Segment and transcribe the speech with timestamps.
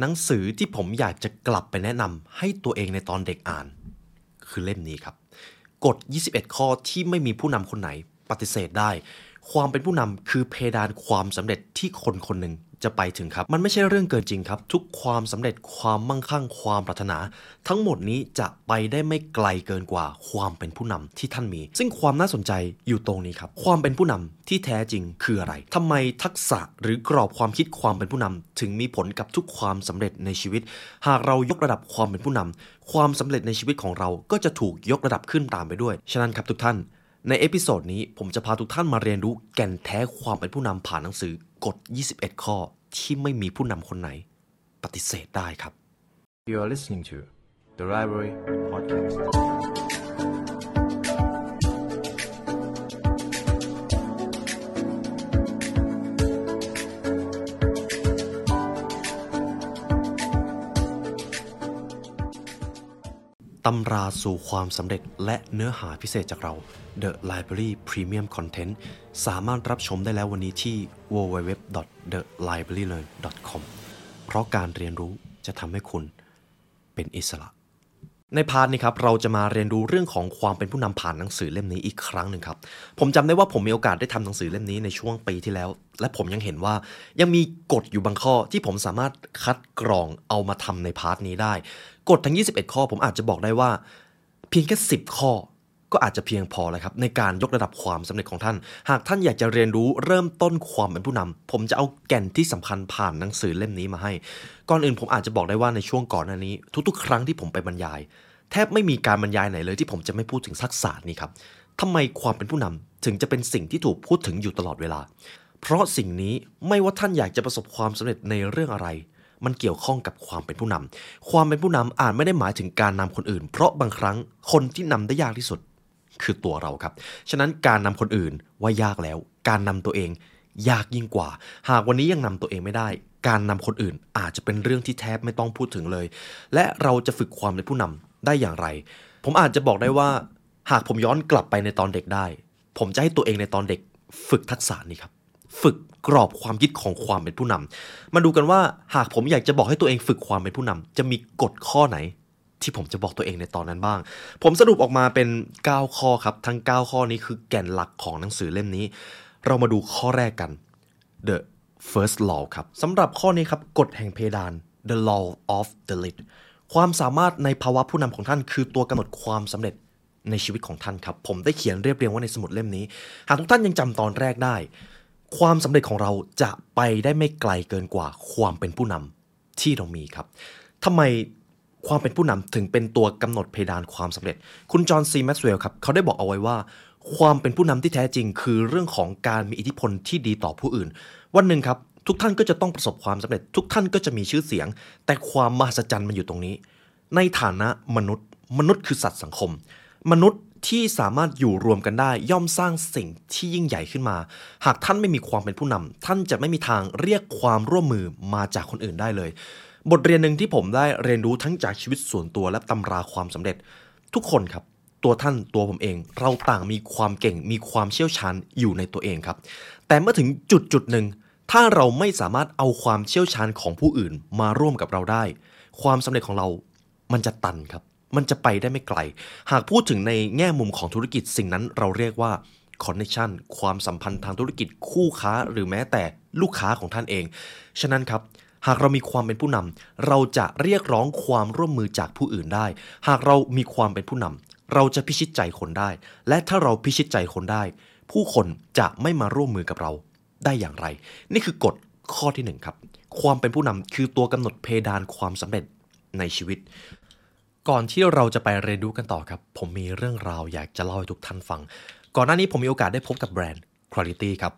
[0.00, 3.66] หนังสือที่ผมอยากจะกลับไปแนะนำให้ตัวเองในตอนเด็กอ่าน
[4.48, 5.14] คือเล่มนี้ครับ
[5.84, 7.90] กฎ 21 ข้อที่ไม่มีผู้นำคนไหน
[8.30, 8.90] ปฏิเสธได้
[9.50, 12.54] ความเป็นผู้นำคือเพดานความสำเร็จที่คนคนหนึ่ง
[12.84, 17.18] จะไปถึงครับ มันไม่ใช่เรื่องเกินจริงครับ ทุกความสำเร็จความมั่งคั่งความปรารถนา
[17.68, 22.52] ทั้งหมดนี้จะไปได้ไม่ไกลเกินกว่าความเป็นผู้นำที่ท่านมี ซึ่งความน่าสนใจ
[22.88, 30.62] อยู่ตรงนี้ครับ ความเป็นผู้นำที่แท้จริงคืออะไรทำไมทักษะหรือกรอบความคิดความเป็นผู้นำถึงมีผลกับทุกความสำเร็จในชีวิต
[31.06, 36.78] หากเรายกระดับความเป็นผู้นำความสำเร็จในชีวิตของเราก็จะถูกยกระดับขึ้นตามไปด้วยฉะนั้นครับทุกท่าน
[37.28, 41.32] ใน episode นี้ผมจะพาทุกท่านมาเรียนรู้แก่นแท้ความเป็นผู้นำผ่านหนังสือ
[41.66, 41.76] กฎ
[42.10, 42.56] 21 ข้อ
[42.96, 44.10] ที่ไม่มีผู้นำคนไหน
[44.82, 45.72] ปฏิเสธได้ครับ
[46.50, 47.16] You are listening to
[47.78, 48.32] the Library
[48.70, 49.16] Podcast.
[63.66, 66.54] ตำราสู่ความสำเร็จและเนื้อหาพิเศษจากเรา
[67.02, 68.72] The Library Premium Content
[69.26, 70.76] สามารถรับชมได้แล้ววันนี้ที่
[71.14, 73.62] www.thelibrarylearn.com
[74.26, 75.12] เพราะการเรียนรู้
[75.46, 76.04] จะทำให้คุณ
[76.94, 77.48] เป็นอิสระ
[78.34, 82.56] ในพาร์ทนี้ครับเราจะมาเรียนรู้เรื่องของความเป็นผู้นำผ่านหนังสือเล่มนี้อีกครั้งหนึ่งครับ
[82.98, 85.68] ผมจำได้ว่าผมมีโอกาสได้ทำหนังสือเล่มนี้ในช่วงปีที่แล้ว
[86.00, 86.74] และผมยังเห็นว่า
[87.20, 91.52] ยังมีกฎอยู่บางข้อที่ผมสามารถคัดกรองเอามาทำในพาร์ทนี้ได้
[92.10, 93.70] กฎทั้ง 21 ข้อผมอาจจะบอกได้ว่า
[94.50, 95.32] เพียงแค่10 ข้อ
[95.94, 98.56] ก็อาจจะเพียงพอแล้วครับในการยกระดับความสำเร็จของท่าน
[98.90, 104.12] หากท่านอยากจะเรียนรู้เริ่มต้นความเป็นผู้นำผมจะเอาแก่นที่สำคัญผ่านหนังสือเล่มนี้มาให้
[104.70, 106.54] ก่อนอื่นผมอาจจะบอกได้ว่าในช่วงก่อนหน้านี้
[106.88, 108.00] ทุกๆ ครั้งที่ผมไปบรรยาย
[108.50, 111.30] แทบไม่มีการบรรยายไหนเลยที่ผมจะไม่พูดถึงทักษะนี้ครับ
[111.80, 115.00] ทำไมความเป็นผู้นำถึงจะเป็นสิ่งที่ถูกพูดถึงอยู่ตลอดเวลา
[115.60, 116.34] เพราะสิ่งนี้
[116.68, 118.88] ไม่ว่าท่านอยากจะประสบความสำเร็จในเรื่องอะไร
[119.44, 124.16] มันเกี่ยวข้องกับความเป็นผู้นำความเป็นผู้นำอาจไม่ได้หมายถึงการนำคนอื่น เพราะบางครั้ง
[124.52, 125.58] คนที่นำได้ยากที่สุด
[126.22, 126.92] คือตัวเราครับ
[127.30, 129.18] ฉะนั้นการนำคนอื่นว่ายากแล้ว
[129.48, 130.10] การนำตัวเอง
[130.68, 131.28] ยากยิ่งกว่า
[131.70, 132.88] หากวันนี้ยังนำตัวเองไม่ได้
[133.28, 136.06] การนำคนอื่นอาจจะเป็นเรื่องที่แทบไม่ต้องพูดถึงเลย
[136.54, 138.66] และเราจะฝึกความเป็นผู้นำได้อย่างไร
[139.24, 140.08] ผมอาจจะบอกได้ว่า
[140.70, 142.26] หากผมย้อนกลับไปในตอนเด็กได้
[142.78, 143.80] ผมจะให้ตัวเองในตอนเด็ก
[144.28, 145.12] ฝึกทักษะนี้ครับ
[145.62, 145.76] ฝึก
[146.08, 148.60] กรอบความคิดของความเป็นผู้นำมาดูกันว่า
[148.94, 151.98] หากผมอยากจะบอกให้ตัวเองฝึกความเป็นผู้นำจะมีกฎข้อไหน
[152.64, 153.98] ที่ผมจะบอกตัวเองในตอนนั้นบ้าง
[154.42, 155.28] ผมสรุปออกมาเป็น
[155.62, 158.84] 9 ข้อครับ ทั้ง 9 ข้อนี้คือแก่นหลักของหนังสือเล่มนี้
[159.46, 160.50] เรามาดูข้อแรกกัน
[161.28, 161.36] The
[161.90, 164.52] First Law ครับสำหรับข้อนี้ครับกฎแห่งเพดาน
[164.90, 165.24] The Law
[165.58, 166.16] of the Lid
[166.74, 169.74] ความสามารถในภาวะผู้นำของท่าน คือตัวกำหนดความสำเร็จ
[170.30, 172.84] ในชีวิตของท่านครับ ผมได้เขียนเรียบเรียงไว้ในสมุดเล่มนี้
[173.28, 174.56] หากทุกท่านยังจำตอนแรกได้
[175.38, 180.26] ความสำเร็จของเราจะไปได้ไม่ไกลเกินกว่าความเป็นผู้นำที่เรามีครับ
[180.84, 181.02] ทำไม
[181.88, 184.36] ความเป็นผู้นำถึงเป็นตัวกำหนดเพดานความสำเร็จ
[184.72, 186.56] คุณจอห์นซีแม็กซ์เวลล์ครับเขาได้บอกเอาไว้ว่า
[187.16, 190.88] ความเป็นผู้นำที่แท้จริง คือเรื่องของการมีอิทธิพลที่ดีต่อผู้อื่น
[191.36, 194.66] วันหนึ่งครับ ทุกท่านก็จะต้องประสบความสำเร็จ ทุกท่านก็จะมีชื่อเสียง
[195.06, 196.54] แต่ความมหัศจรรย์มันอยู่ตรงนี้
[197.16, 198.26] ในฐานะมนุษย์
[198.58, 199.50] มนุษย์คือสัตว์สังคม
[200.12, 204.16] มนุษย์ที่สามารถอยู่รวมกันได้ ย่อมสร้างสิ่งที่ยิ่งใหญ่ขึ้นมา
[204.64, 209.30] หากท่านไม่มีความเป็นผู้นำท่านจะไม่มีทางเรียกความร่วมมือมาจากคนอื่นได้เลย
[209.90, 213.56] บทเรียนหนึ่งที่ผมได้เรียนรู้ทั้งจากชีวิตส่วนตัวและตำราความสำเร็จ
[214.14, 214.64] ทุกคนครับ
[215.04, 219.36] ตัวท่านตัวผมเอง เราต่างมีความเก่ง มีความเชี่ยวชาญอยู่ในตัวเองครับ
[219.88, 221.06] แต่เมื่อถึงจุดจุดหนึ่ง
[221.50, 225.24] ถ้าเราไม่สามารถเอาความเชี่ยวชาญของผู้อื่นมาร่วมกับเราได้
[225.82, 226.48] ความสำเร็จของเรา
[227.12, 227.82] มันจะตันครับ
[228.16, 228.98] มันจะไปได้ไม่ไกล
[229.50, 232.32] หากพูดถึงในแง่มุมของธุรกิจสิ่งนั้นเราเรียกว่า
[232.84, 236.02] connection ความสัมพันธ์ทางธุรกิจคู่ค้าหรือแม้แต่
[236.40, 237.24] ลูกค้าของท่านเอง
[237.80, 238.22] ฉะนั้นครับ
[238.66, 242.66] หากเรามีความเป็นผู้นำเราจะเรียกร้องความร่วมมือจากผู้อื่นได้
[243.08, 245.90] หากเรามีความเป็นผู้นำเราจะพิชิตใจคนได้
[246.28, 247.62] และถ้าเราพิชิตใจคนได้
[248.10, 248.46] ผู้คน
[248.78, 249.92] จะไม่มาร่วมมือกับเรา
[250.44, 250.86] ได้อย่างไร
[251.32, 251.74] นี่คือกฎ
[252.14, 252.76] ข้อที่หนึ่งครับ
[253.20, 255.64] ความเป็นผู้นำคือตัวกำหนดเพดานความสำเร็จ
[256.18, 256.58] ในชีวิต
[257.68, 261.60] ก่อนที่เราจะไปเรียนรู้กันต่อครับ ผมมีเรื่องราวอยากจะเล่าให้ทุกท่านฟัง
[262.16, 263.62] ก่อนหน้านี้ผมมีโอกาสได้พบกับแบรนด์
[263.92, 264.52] Quality ครับ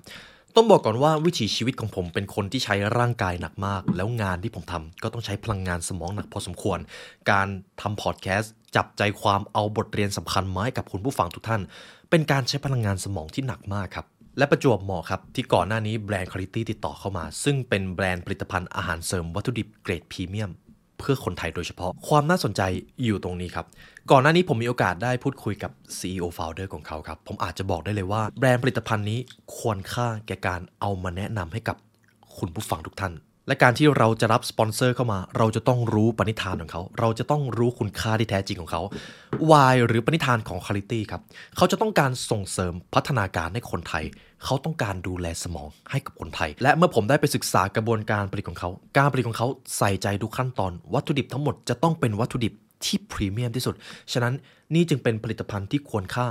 [0.58, 6.78] ต้องบอกก่อนว่าวิถีชีวิตของผมเป็นคนที่ใช้ร่างกายหนักมาก แล้วงานที่ผมทำก็ต้องใช้พลังงานสมองหนักพอสมควร
[7.30, 7.48] การ
[7.80, 11.62] ทำพอดแคสต์จับใจความเอาบทเรียนสำคัญมาให้กับคุณผู้ฟังทุกท่าน
[12.10, 14.06] เป็นการใช้พลังงานสมองที่หนักมากครับ
[14.38, 20.50] และประจวบเหมาะครับ ที่ก่อนหน้านี้แบรนด์ Quality ติดต่อเข้ามา ซึ่งเป็นแบรนด์ผลิตภัณฑ์อาหารเสริมวัตถุดิบเกรดพรีเมียม
[21.06, 22.62] พื่อคนไทยโดยเฉพาะ ความน่าสนใจ
[23.04, 23.66] อยู่ตรงนี้ครับ
[24.10, 29.18] ก่อนหน้านี้ผมมีโอกาสได้พูดคุยกับ CEO Founder ของเขาครับ ผมอาจจะบอกได้เลยว่า แบรนด์ผลิตภัณฑ์นี้
[29.56, 31.76] ควรค่าแก่การเอามาแนะนำให้กับ
[32.38, 33.12] คุณผู้ฟังทุกท่าน
[33.48, 38.82] และการที่เราจะรับสปอนเซอร์เข้ามา เราจะต้องรู้ปณิธานของเขา เราจะต้องรู้คุณค่าที่แท้จริงของเขา
[39.50, 41.22] why หรือปณิธานของ quality ครับ
[41.56, 44.04] เขาจะต้องการส่งเสริมพัฒนาการให้คนไทย
[44.44, 52.52] เขาต้องการดูแลสมองให้กับคนไทย และเมื่อผมได้ไปศึกษากระบวนการผลิตของเขา การผลิตของเขาใส่ใจทุกขั้นตอน วัตถุดิบทั้งหมดจะต้องเป็นวัตถุดิบ
[52.84, 53.74] ที่พรีเมียมที่สุด
[54.12, 54.34] ฉะนั้น
[54.74, 56.26] นี่จึงเป็นผลิตภัณฑ์ที่ควรค่า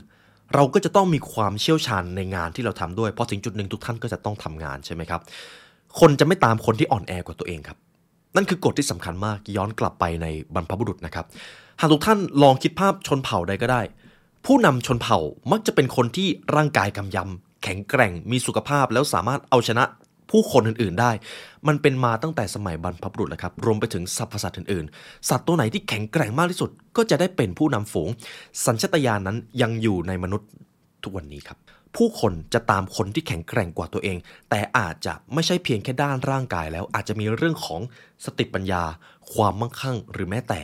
[0.54, 5.22] เราก็จะต้องมีความเชี่ยวชาญในงานที่เราทำด้วย เพราะถึงจุดหนึ่งทุกท่านก็จะต้องทำงานใช่ไหมครับ
[6.00, 7.78] คนจะไม่ตามคนที่อ่อนแอกว่าตัวเองครับ
[8.36, 11.26] นั่นคือกฎที่สำคัญมากย้อนกลับไปในบรรพบุรุษนะครับ
[11.80, 13.82] หากทุกท่านลองคิดภาพชนเผ่าใดก็ได้
[14.46, 15.20] ผู้นำชนเผ่า
[15.52, 19.84] มักจะเป็นคนที่ร่างกายกำยำแข็งแกร่งมีสุขภาพแล้วสามารถเอาชนะ
[20.30, 21.12] ผู้คนอื่นๆได้
[21.68, 28.10] มันเป็นมาตั้งแต่สมัยบรรพบุรุษแล้วครับ รวมไปถึงสรรพสัตว์อื่นๆ สัตว์ตัวไหนที่แข็งแกร่งมากที่สุด ก็จะได้เป็นผู้นำฝูง
[28.66, 30.50] สัญชาตญาณนั้นยังอยู่ในมนุษย์
[31.04, 31.58] ทุกวันนี้ครับ
[31.96, 34.18] ผู้คนจะตามคนที่แข็งแกร่งกว่าตัวเอง
[34.50, 37.82] แต่อาจจะไม่ใช่เพียงแค่ด้านร่างกายแล้ว อาจจะมีเรื่องของ
[38.26, 38.84] สติปัญญา
[39.34, 40.60] ความมั่งคั่ง หรือแม้แต่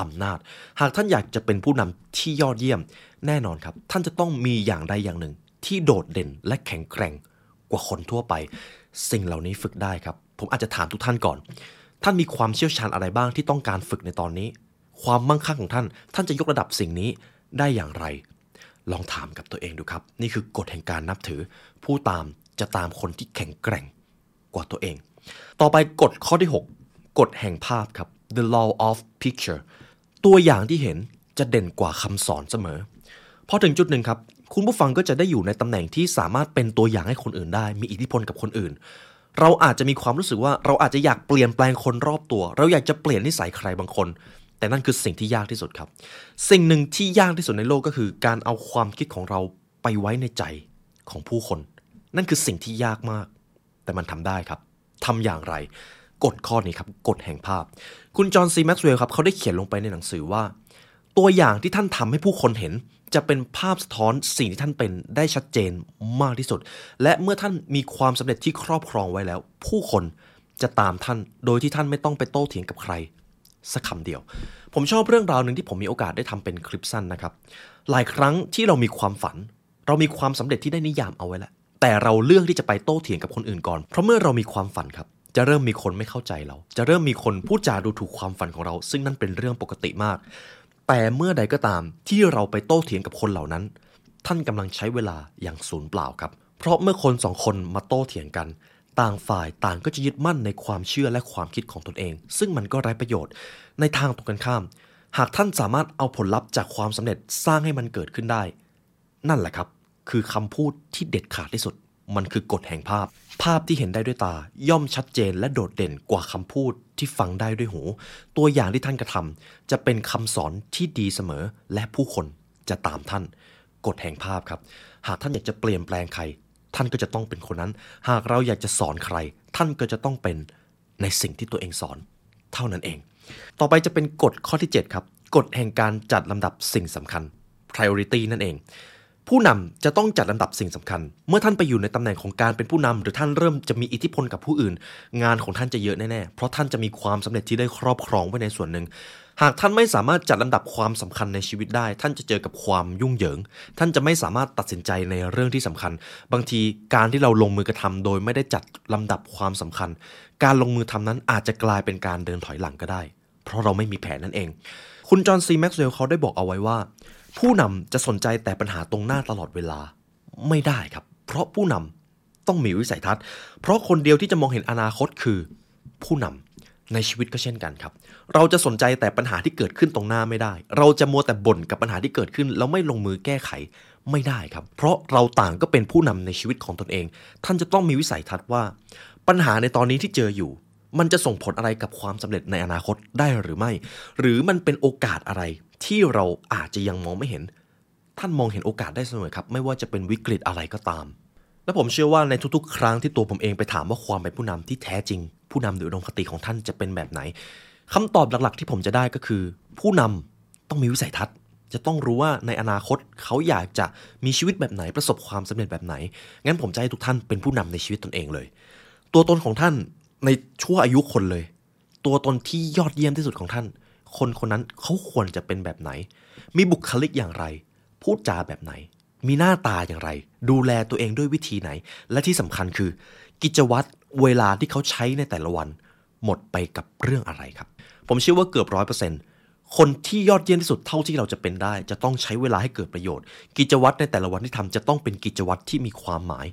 [0.00, 0.38] อำนาจ
[0.80, 2.80] หากท่านอยากจะเป็นผู้นำที่ยอดเยี่ยม
[3.26, 5.34] แน่นอนครับ ท่านจะต้องมีอย่างใดอย่างหนึ่ง
[5.64, 7.14] ที่โดดเด่นและแข็งแกร่ง
[7.70, 8.34] กว่าคนทั่วไป
[9.10, 11.38] สิ่งเหล่านี้ฝึกได้ครับ ผมอาจจะถามทุกท่านก่อน
[12.02, 14.48] ท่านมีความเชี่ยวชาญอะไรบ้างที่ต้องการฝึกในตอนนี้
[15.02, 17.10] ความมั่งคั่งของท่าน ท่านจะยกระดับสิ่งนี้
[17.58, 18.04] ได้อย่างไร
[18.92, 21.40] ลองถามกับตัวเองดูครับ นี่คือกฎแห่งการนับถือ
[21.84, 22.24] ผู้ตาม
[22.60, 23.84] จะตามคนที่แข็งแกร่ง
[24.54, 24.96] กว่าตัวเอง
[25.60, 26.50] ต่อไปกฎข้อที่
[26.84, 29.60] 6 กฎแห่งภาพครับ the law of picture
[30.24, 30.98] ตัวอย่างที่เห็น
[31.38, 32.78] จะเด่นกว่าคำสอนเสมอ
[33.48, 34.18] พอถึงจุดหนึ่งครับ
[34.54, 38.72] คุณผู้ฟังก็จะได้อยู่ในตำแหน่งที่สามารถเป็นตัวอย่างให้คนอื่นได้ มีอิทธิพลกับคนอื่น
[39.40, 44.08] เราอาจจะมีความรู้สึกว่าเราอาจจะอยากเปลี่ยนแปลงคนรอบตัว เราอยากจะเปลี่ยนนิสัยใครบางคน
[44.58, 45.88] แต่นั่นคือสิ่งที่ยากที่สุดครับ
[46.50, 49.40] สิ่งหนึ่งที่ยากที่สุดในโลกก็คือการเอาความคิดของเรา
[49.82, 50.42] ไปไว้ในใจ
[51.10, 51.58] ของผู้คน
[52.16, 53.26] นั่นคือสิ่งที่ยากมาก
[53.84, 54.60] แต่มันทำได้ครับ
[55.04, 55.54] ทำอย่างไร
[56.24, 57.64] กฎข้อนี้ครับกฎแห่งภาพ
[58.16, 60.42] คุณจอห์นซีแม็กซ์เวลล์ครับเขาได้เขียนลงไปในหนังสือว่า
[61.18, 62.72] ตัวอย่างที่ท่านทำให้ผู้คนเห็น
[63.14, 65.72] จะเป็นภาพสะท้อนสิ่งที่ท่านเป็นได้ชัดเจน
[66.22, 66.60] มากที่สุด
[67.02, 70.04] และเมื่อท่านมีความสำเร็จที่ครอบครองไว้แล้ว ผู้คน
[70.62, 72.92] จะตามท่านโดยที่ท่านไม่ต้องไปโต้เถียงกับใคร
[73.72, 74.20] สักคำเดียว
[74.74, 77.32] ผมชอบเรื่องราวหนึ่งที่ผมมีโอกาสได้ทำเป็นคลิปสั้นนะครับ
[77.90, 79.36] หลายครั้งที่เรามีความฝัน
[79.86, 90.16] เรามีความสำเร็จที่ได้นิยามเอาไว้แล้ว แต่เราเลือกที่จะไปโต้เถียงกับคนอื่นก่อน เพราะเมื่อเรามีความฝันครับ จะเริ่มมีคนไม่เข้าใจเรา จะเริ่มมีคนพูดจาดูถูกความฝันของเรา ซึ่งนั่นเป็นเรื่องปกติมาก
[90.88, 93.64] แต่เมื่อใดก็ตามที่เราไปโต้เถียงกับคนเหล่านั้น
[94.26, 98.48] ท่านกำลังใช้เวลาอย่างสูญเปล่าครับ เพราะเมื่อคนสองคนมาโต้เถียงกัน
[99.00, 103.32] ต่างฝ่ายต่างก็จะยึดมั่นในความเชื่อและความคิดของตนเอง ซึ่งมันก็ไร้ประโยชน์
[103.80, 104.62] ในทางตรงกันข้าม
[105.18, 108.42] หากท่านสามารถเอาผลลัพธ์จากความสำเร็จสร้างให้มันเกิดขึ้นได้
[109.28, 109.68] นั่นแหละครับ
[110.10, 111.74] คือคำพูดที่เด็ดขาดที่สุด
[112.16, 113.06] มันคือกฎแห่งภาพ
[113.42, 114.34] ภาพที่เห็นได้ด้วยตา
[114.68, 117.82] ย่อมชัดเจนและโดดเด่นกว่าคำพูด ที่ฟังได้ด้วยหู
[118.36, 121.42] ตัวอย่างที่ท่านกระทำจะเป็นคำสอนที่ดีเสมอ
[121.74, 122.26] และผู้คน
[122.68, 123.24] จะตามท่าน
[123.86, 124.60] กฎแห่งภาพครับ
[125.06, 126.22] หากท่านอยากจะเปลี่ยนแปลงใคร
[126.76, 127.72] ท่านก็จะต้องเป็นคนนั้น
[128.08, 129.16] หากเราอยากจะสอนใคร
[129.56, 130.36] ท่านก็จะต้องเป็น
[131.02, 131.98] ในสิ่งที่ตัวเองสอน
[132.54, 132.98] เท่านั้นเอง
[133.60, 135.04] ต่อไปจะเป็นกฎข้อที่ 7 ครับ
[135.36, 137.22] กฎแห่งการจัดลำดับสิ่งสำคัญ
[137.74, 138.54] priority นั่นเอง
[139.28, 144.74] ผู้นำจะต้องจัดลำดับสิ่งสำคัญ เมื่อท่านไปอยู่ในตำแหน่งของการเป็นผู้นำหรือท่านเริ่มจะมีอิทธิพลกับผู้อื่น
[145.22, 148.84] งานของท่านจะเยอะแน่ๆ เพราะท่านจะมีความสำเร็จที่ได้ครอบครองไว้ในส่วนหนึ่ง
[149.42, 153.38] หากท่านไม่สามารถจัดลำดับความสำคัญในชีวิตได้ ท่านจะเจอกับความยุ่งเหยิง
[153.78, 155.92] ท่านจะไม่สามารถตัดสินใจในเรื่องที่สำคัญ
[156.32, 156.60] บางที
[156.94, 159.90] การที่เราลงมือกระทำโดยไม่ได้จัดลำดับความสำคัญ
[160.44, 163.02] การลงมือทำนั้นอาจจะกลายเป็นการเดินถอยหลังก็ได้
[163.44, 164.48] เพราะเราไม่มีแผนนั่นเอง
[165.08, 166.78] คุณจอห์นซีแม็กซ์เวลล์เขาได้บอกเอาไว้ว่า
[167.38, 169.80] ผู้นำจะสนใจแต่ปัญหาตรงหน้าตลอดเวลา
[170.48, 173.22] ไม่ได้ครับ เพราะผู้นำต้องมีวิสัยทัศน์
[173.62, 175.38] เพราะคนเดียวที่จะมองเห็นอนาคตคือ
[176.04, 177.92] ผู้นำในชีวิตก็เช่นกันครับ
[178.34, 183.50] เราจะสนใจแต่ปัญหาที่เกิดขึ้นตรงหน้าไม่ได้ เราจะมัวแต่บ่นกับปัญหาที่เกิดขึ้น แล้วไม่ลงมือแก้ไข
[184.10, 187.04] ไม่ได้ครับ เพราะเราต่างก็เป็นผู้นำในชีวิตของตนเอง
[187.44, 188.62] ท่านจะต้องมีวิสัยทัศน์ว่า
[189.28, 190.50] ปัญหาในตอนนี้ที่เจออยู่
[190.98, 193.70] มันจะส่งผลอะไรกับความสำเร็จในอนาคตได้หรือไม่
[194.20, 195.42] หรือมันเป็นโอกาสอะไร
[195.84, 197.42] ที่เราอาจจะยังมองไม่เห็น
[198.18, 201.06] ท่านมองเห็นโอกาสได้เสมอครับ ไม่ว่าจะเป็นวิกฤตอะไรก็ตาม
[201.64, 205.20] และผมเชื่อว่าในทุกๆ ครั้งที่ตัวผมเองไปถามว่าความเป็นผู้นำที่แท้จริง
[205.50, 207.20] ผู้นำหรืออุดมคติของท่านจะเป็นแบบไหน
[207.94, 209.42] คำตอบหลักๆ ที่ผมจะได้ก็คือ
[209.80, 211.36] ผู้นำต้องมีวิสัยทัศน์
[211.72, 213.86] จะต้องรู้ว่าในอนาคตเขาอยากจะ
[214.24, 215.94] มีชีวิตแบบไหนประสบความสำเร็จแบบไหน
[216.46, 218.46] งั้นผมจะให้ทุกท่านเป็นผู้นำในชีวิตตนเองเลย
[219.14, 219.74] ตัวตนของท่าน
[220.24, 220.28] ใน
[220.62, 221.44] ชั่วอายุคนเลย
[222.06, 223.66] ตัวตนที่ยอดเยี่ยมที่สุดของท่าน
[224.16, 225.90] คนคนนั้นเขาควรจะเป็นแบบไหน
[226.56, 227.44] มีบุคลิกอย่างไร
[228.02, 228.72] พูดจาแบบไหน
[229.28, 230.10] มีหน้าตาอย่างไร
[230.50, 231.70] ดูแลตัวเองด้วยวิธีไหน
[232.12, 232.90] และที่สำคัญคือ
[233.42, 233.88] กิจวัตร
[234.22, 235.68] เวลาที่เขาใช้ในแต่ละวัน
[236.24, 237.68] หมดไปกับเรื่องอะไรครับ
[238.08, 239.20] ผมเชื่อว่าเกือบร้อยเปอร์เซ็นต์
[239.76, 243.24] คนที่ยอดเยี่ยมที่สุดเท่าที่เราจะเป็นได้ จะต้องใช้เวลาให้เกิดประโยชน์
[243.58, 246.46] กิจวัตรในแต่ละวันที่ทำจะต้องเป็นกิจวัตรที่มีความหมาย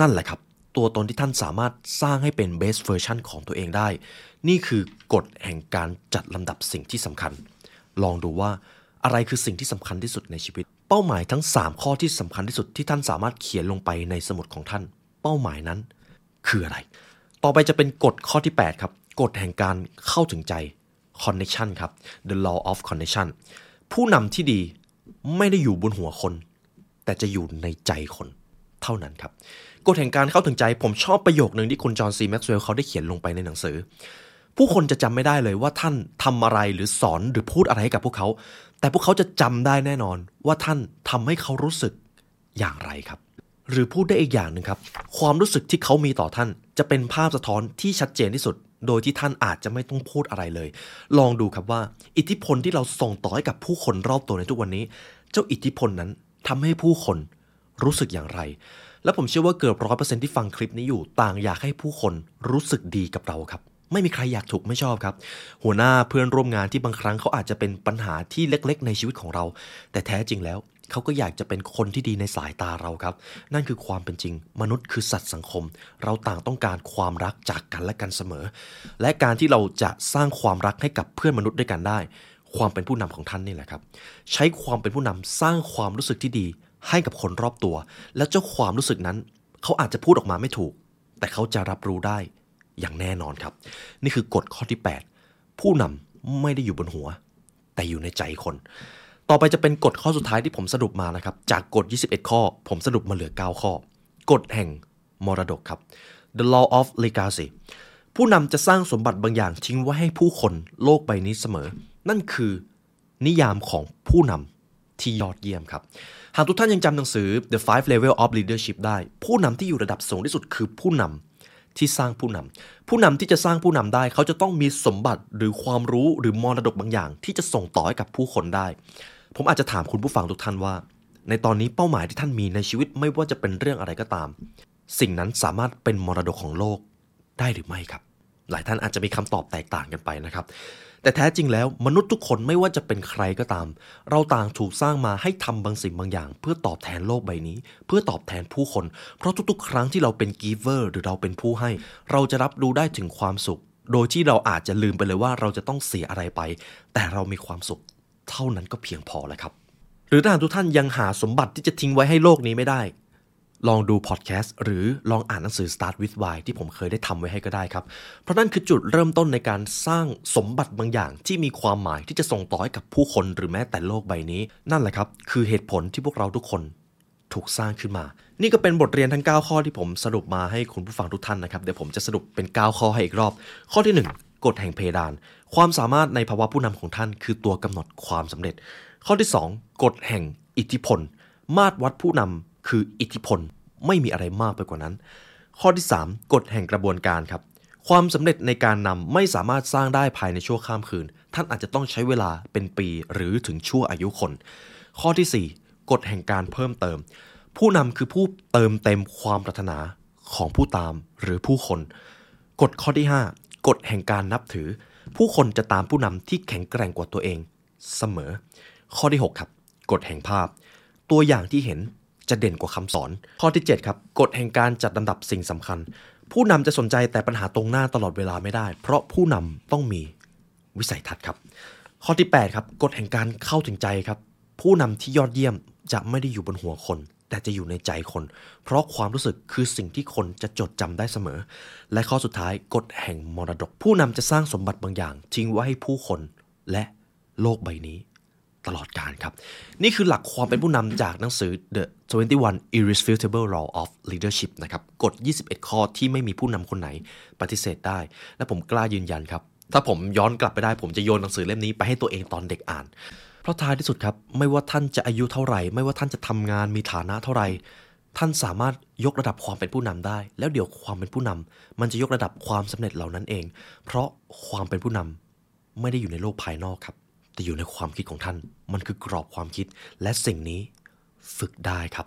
[0.00, 0.40] นั่นแหละครับ
[0.76, 3.88] ตัวตนที่ท่านสามารถสร้างให้เป็น best version ของตัวเองได้
[4.48, 7.32] นี่คือกฎแห่งการจัดลำดับสิ่งที่สำคัญ
[8.02, 8.50] ลองดูว่า
[9.04, 14.82] อะไรคือสิ่งที่สำคัญที่สุดในชีวิต เป้าหมายทั้ง 3 ข้อที่สำคัญที่สุดที่ท่านสามารถเขียนลงไปในสมุดของท่าน
[15.22, 15.78] เป้าหมายนั้น
[16.48, 16.78] คืออะไร
[17.44, 19.76] ต่อไปจะเป็นกฎข้อที่ 8 ครับกฎแห่งการ
[20.08, 20.54] เข้าถึงใจ
[21.22, 21.92] connection ครับ
[22.30, 23.28] the law of connection
[23.92, 24.60] ผู้นำที่ดี
[25.36, 26.34] ไม่ได้อยู่บนหัวคน
[27.04, 28.28] แต่จะอยู่ในใจคน
[28.82, 29.32] เท่านั้นครับ
[29.86, 33.76] กฎแห่งการเข้าถึงใจผมชอบประโยคหนึ่งที่คุณจอห์นซีแม็กซ์เวลล์เขาได้เขียนลงไปในหนังสือ
[34.56, 38.28] ผู้คนจะจำไม่ได้เลยว่าท่านทำอะไรหรือสอนหรือพูดอะไรให้กับพวกเขา
[38.80, 40.78] แต่พวกเขาจะจำได้แน่นอนว่าท่าน
[41.10, 41.92] ทำให้เขารู้สึก
[42.58, 43.18] อย่างไรครับ
[43.70, 44.78] หรือพูดได้อีกอย่างหนึ่งครับ
[45.18, 46.48] ความรู้สึกที่เขามีต่อท่าน
[46.78, 48.54] จะเป็นภาพสะท้อนที่ชัดเจนที่สุด
[48.86, 50.68] โดยที่ท่านอาจจะไม่ต้องพูดอะไรเลย
[51.18, 51.80] ลองดูครับว่า
[52.18, 54.84] อิทธิพลที่เราส่งต่อให้กับผู้คนรอบตัวในทุกวันนี้
[55.32, 56.10] เจ้าอิทธิพลนั้น
[56.48, 57.18] ทำให้ผู้คน
[57.84, 58.40] รู้สึกอย่างไร
[59.04, 62.14] และผมเชื่อว่าเกือบร้อยเปอร์เซ็นที่ฟังคลิปนี้อยู่ต่างอยากให้ผู้คน
[62.50, 63.60] รู้สึกดีกับเราครับ
[63.92, 65.14] ไม่มีใครอยากถูกไม่ชอบครับ
[65.64, 69.44] หัวหน้าเพื่อนร่วมงานที่บางครั้งเขาอาจจะเป็นปัญหาที่เล็กๆ ในชีวิตของเรา
[69.92, 70.58] แต่แท้จริงแล้ว
[70.90, 73.14] เขาก็อยากจะเป็นคนที่ดีในสายตาเราครับ
[73.54, 75.64] นั่นคือความเป็นจริง มนุษย์คือสัตว์สังคม
[76.02, 78.44] เราต่างต้องการความรักจากกันและกันเสมอ
[79.00, 81.98] และการที่เราจะสร้างความรักให้กับเพื่อนมนุษย์ด้วยกันได้
[82.56, 83.80] ความเป็นผู้นำของท่านนี่แหละครับ
[84.32, 86.46] ใช้ความเป็นผู้นำสร้างความรู้สึกที่ดี
[86.88, 87.76] ให้กับคนรอบตัว
[88.16, 89.16] แล้วเจ้าความรู้สึกนั้น
[89.62, 90.72] เขาอาจจะพูดออกมาไม่ถูก
[91.18, 92.18] แต่เขาจะรับรู้ได้
[92.80, 93.52] อย่างแน่นอนครับ
[94.02, 94.80] นี่คือกฎข้อที่
[95.20, 97.08] 8 ผู้นำไม่ได้อยู่บนหัว
[97.74, 98.54] แต่อยู่ในใจคน
[99.28, 103.72] ต่อไปจะเป็นกฎข้อสุดท้ายที่ผมสรุปมานะครับ จากกฎ 21 ข้อ ผมสรุปมาเหลือ 9 ข้อ
[104.30, 104.68] กฎแห่ง
[105.26, 105.80] มรดกครับ
[106.38, 107.46] the law of legacy
[108.16, 110.52] ผู้นำจะสร้างสมบัติบางอย่างทิ้งไว้ให้ผู้คน
[110.84, 111.68] โลกใบนี้เสมอ
[112.08, 112.52] นั่นคือ
[113.26, 114.51] นิยามของผู้นำ
[115.02, 115.82] ที่ยอดเยี่ยมครับ
[116.36, 128.66] หากทุกท่านยังจำหนังสือ The Five Level of Leadership ได้ ผู้นำที่อยู่ระดับสูงที่สุดคือผู้นำที่สร้างผู้นำผู้นำที่จะสร้างผู้นำได้ เขาจะต้องมีสมบัติหรือความรู้หรือมรดกบางอย่าง ที่จะส่งต่อให้กับผู้คนได้
[129.36, 130.74] ผมอาจจะถามคุณผู้ฟังทุกท่านว่า
[131.28, 134.28] ในตอนนี้เป้าหมายที่ท่านมีในชีวิตไม่ว่าจะเป็นเรื่องอะไรก็ตาม
[135.00, 136.78] สิ่งนั้นสามารถเป็นมรดกของโลก
[137.38, 138.02] ได้หรือไม่ครับ
[138.50, 140.44] หลายท่านอาจจะมีคำตอบแตกต่างกันไปนะครับ
[141.02, 143.66] แต่แท้จริงแล้วมนุษย์ทุกคนไม่ว่าจะเป็นใครก็ตาม
[144.10, 148.84] เราต่างถูกสร้างมาให้ทำบางสิ่งบางอย่าง เพื่อตอบแทนโลกใบนี้ เพื่อตอบแทนผู้คน
[149.18, 151.70] เพราะทุกๆ ครั้งที่เราเป็นกีเวอร์หรือเราเป็นผู้ให้
[152.12, 153.60] เราจะรับรู้ได้ถึงความสุข
[153.92, 156.40] โดยที่เราอาจจะลืมไปเลยว่าเราจะต้องเสียอะไรไป
[156.94, 157.80] แต่เรามีความสุข
[158.30, 159.52] เท่านั้นก็เพียงพอแล้วครับ
[160.08, 162.80] หรือถ้าทุกท่านยังหาสมบัติที่จะทิ้งไว้ให้โลกนี้ไม่ได้
[163.68, 167.84] ลองดูพอดแคสต์หรือลองอ่านหนังสือ Start with Why ที่ผมเคยได้ทำไว้ให้ก็ได้ครับ
[168.22, 176.62] เพราะนั่นคือจุดเริ่มต้นในการสร้างสมบัติบางอย่าง ที่มีความหมายที่จะส่งต่อให้กับผู้คนหรือแม้แต่โลกใบนี้ นั่นแหละครับ คือเหตุผลที่พวกเราทุกคน
[177.32, 178.04] ถูกสร้างขึ้นมา
[178.42, 183.32] นี่ก็เป็นบทเรียนทั้ง 9 ข้อที่ผมสรุปมาให้คุณผู้ฟังทุกท่านนะครับ เดี๋ยวผมจะสรุปเป็น 9 ข้อให้อีกรอบ
[183.72, 185.12] ข้อที่ 1กฎแห่งเพดาน
[185.54, 188.54] ความสามารถในภาวะผู้นำของท่าน คือตัวกำหนดความสำเร็จ
[189.06, 190.22] ข้อที่ 2กฎแห่ง
[190.58, 190.98] อิทธิพล
[191.56, 193.38] มาตรวัดผู้นำ คืออิทธิพล
[193.86, 194.94] ไม่มีอะไรมากไปกว่านั้น
[195.60, 197.42] ข้อที่ 3 กฎแห่งกระบวนการครับ
[197.88, 204.32] ความสำเร็จในการนำไม่สามารถสร้างได้ภายในชั่วข้ามคืน ท่านอาจจะต้องใช้เวลาเป็นปีหรือถึงชั่วอายุคน
[205.00, 206.98] ข้อที่ 4 กฎแห่งการเพิ่มเติม
[207.56, 209.78] ผู้นำคือผู้เติมเต็มความปรารถนา
[210.34, 211.80] ของผู้ตามหรือผู้คน
[212.62, 214.68] กฎข้อที่ 5 กฎแห่งการนับถือ
[215.16, 217.38] ผู้คนจะตามผู้นำที่แข็งแกร่งกว่าตัวเอง
[217.96, 218.30] เสมอ
[218.96, 219.50] ข้อที่ 6 ครับ
[219.90, 220.46] กฎแห่งภาพ
[221.10, 221.78] ตัวอย่างที่เห็น
[222.30, 225.78] จะเด่นกว่าคำสอน ข้อที่ 7 ครับกฎแห่งการจัดลำดับสิ่งสำคัญ
[226.32, 230.00] ผู้นำจะสนใจแต่ปัญหาตรงหน้าตลอดเวลาไม่ได้ เพราะผู้นำต้องมี
[230.78, 231.36] วิสัยทัศน์ครับ
[232.04, 234.18] ข้อที่ 8 ครับกฎแห่งการเข้าถึงใจครับ
[234.60, 235.54] ผู้นำที่ยอดเยี่ยม
[235.92, 238.24] จะไม่ได้อยู่บนหัวคน แต่จะอยู่ในใจคน
[238.64, 241.38] เพราะความรู้สึกคือสิ่งที่คนจะจดจำได้เสมอ
[241.92, 246.20] และข้อสุดท้ายกฎแห่งมรดก ผู้นำจะสร้างสมบัติบางอย่างทิ้งไว้ให้ผู้คน
[246.70, 246.84] และ
[247.40, 247.98] โลกใบนี้
[248.66, 249.32] ตลอดกาลครับ
[249.82, 251.84] นี่คือหลักความเป็นผู้นำจากหนังสือ The
[252.30, 256.88] 21 Irrefutable Law of Leadership นะครับกฎ 21 ข้อที่ไม่มีผู้นำคนไหน
[257.40, 257.98] ปฏิเสธได้
[258.36, 262.84] และผมกล้ายืนยันครับ ถ้าผมย้อนกลับไปได้ผมจะโยนหนังสือเล่มนี้ไปให้ตัวเองตอนเด็กอ่าน
[263.42, 267.48] เพราะท้ายที่สุดครับ ไม่ว่าท่านจะอายุเท่าไหร่ ไม่ว่าท่านจะทำงานมีฐานะเท่าไหร่
[268.18, 273.44] ท่านสามารถยกระดับความเป็นผู้นำได้ แล้วเดี๋ยวความเป็นผู้นำมันจะยกระดับความสำเร็จเหล่านั้นเอง
[273.84, 274.08] เพราะ
[274.46, 276.96] ความเป็นผู้นำไม่ได้อยู่ในโลกภายนอกครับ
[277.34, 278.36] แต่อยู่ในความคิดของท่าน
[278.72, 279.66] มันคือกรอบความคิด
[280.02, 280.60] และสิ่งนี้
[281.38, 282.06] ฝึกได้ครับ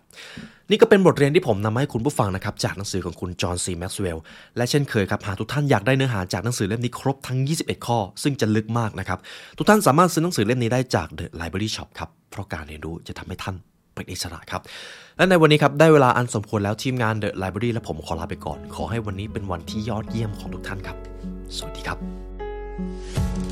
[0.69, 4.23] นี่ก็เป็นบทเรียนที่ผมนำมาให้คุณผู้ฟังนะครับ จากหนังสือของคุณจอห์นซีแม็กซ์เวลล์
[4.57, 9.19] และเช่นเคยครับ หากทุกท่านอยากได้เนื้อหาจากหนังสือเล่มนี้ครบทั้ง 21 ข้อ ซึ่งจะลึกมากนะครับ
[9.57, 13.55] ทุกท่านสามารถซื้อหนังสือเล่มนี้ได้จาก The Library Shop ครับ เพราะการเรียนรู้จะทำให้ท่าน
[13.95, 14.61] เป็นอิสระครับ
[15.17, 20.97] และในวันนี้ครับ ได้เวลาอันสมควรแล้วทีมงาน The Library และผมขอลาไปก่อน ขอให้วันนี้เป็นวันที่ยอดเยี่ยมของทุกท่านครับ
[21.57, 23.44] สวัสดีครับ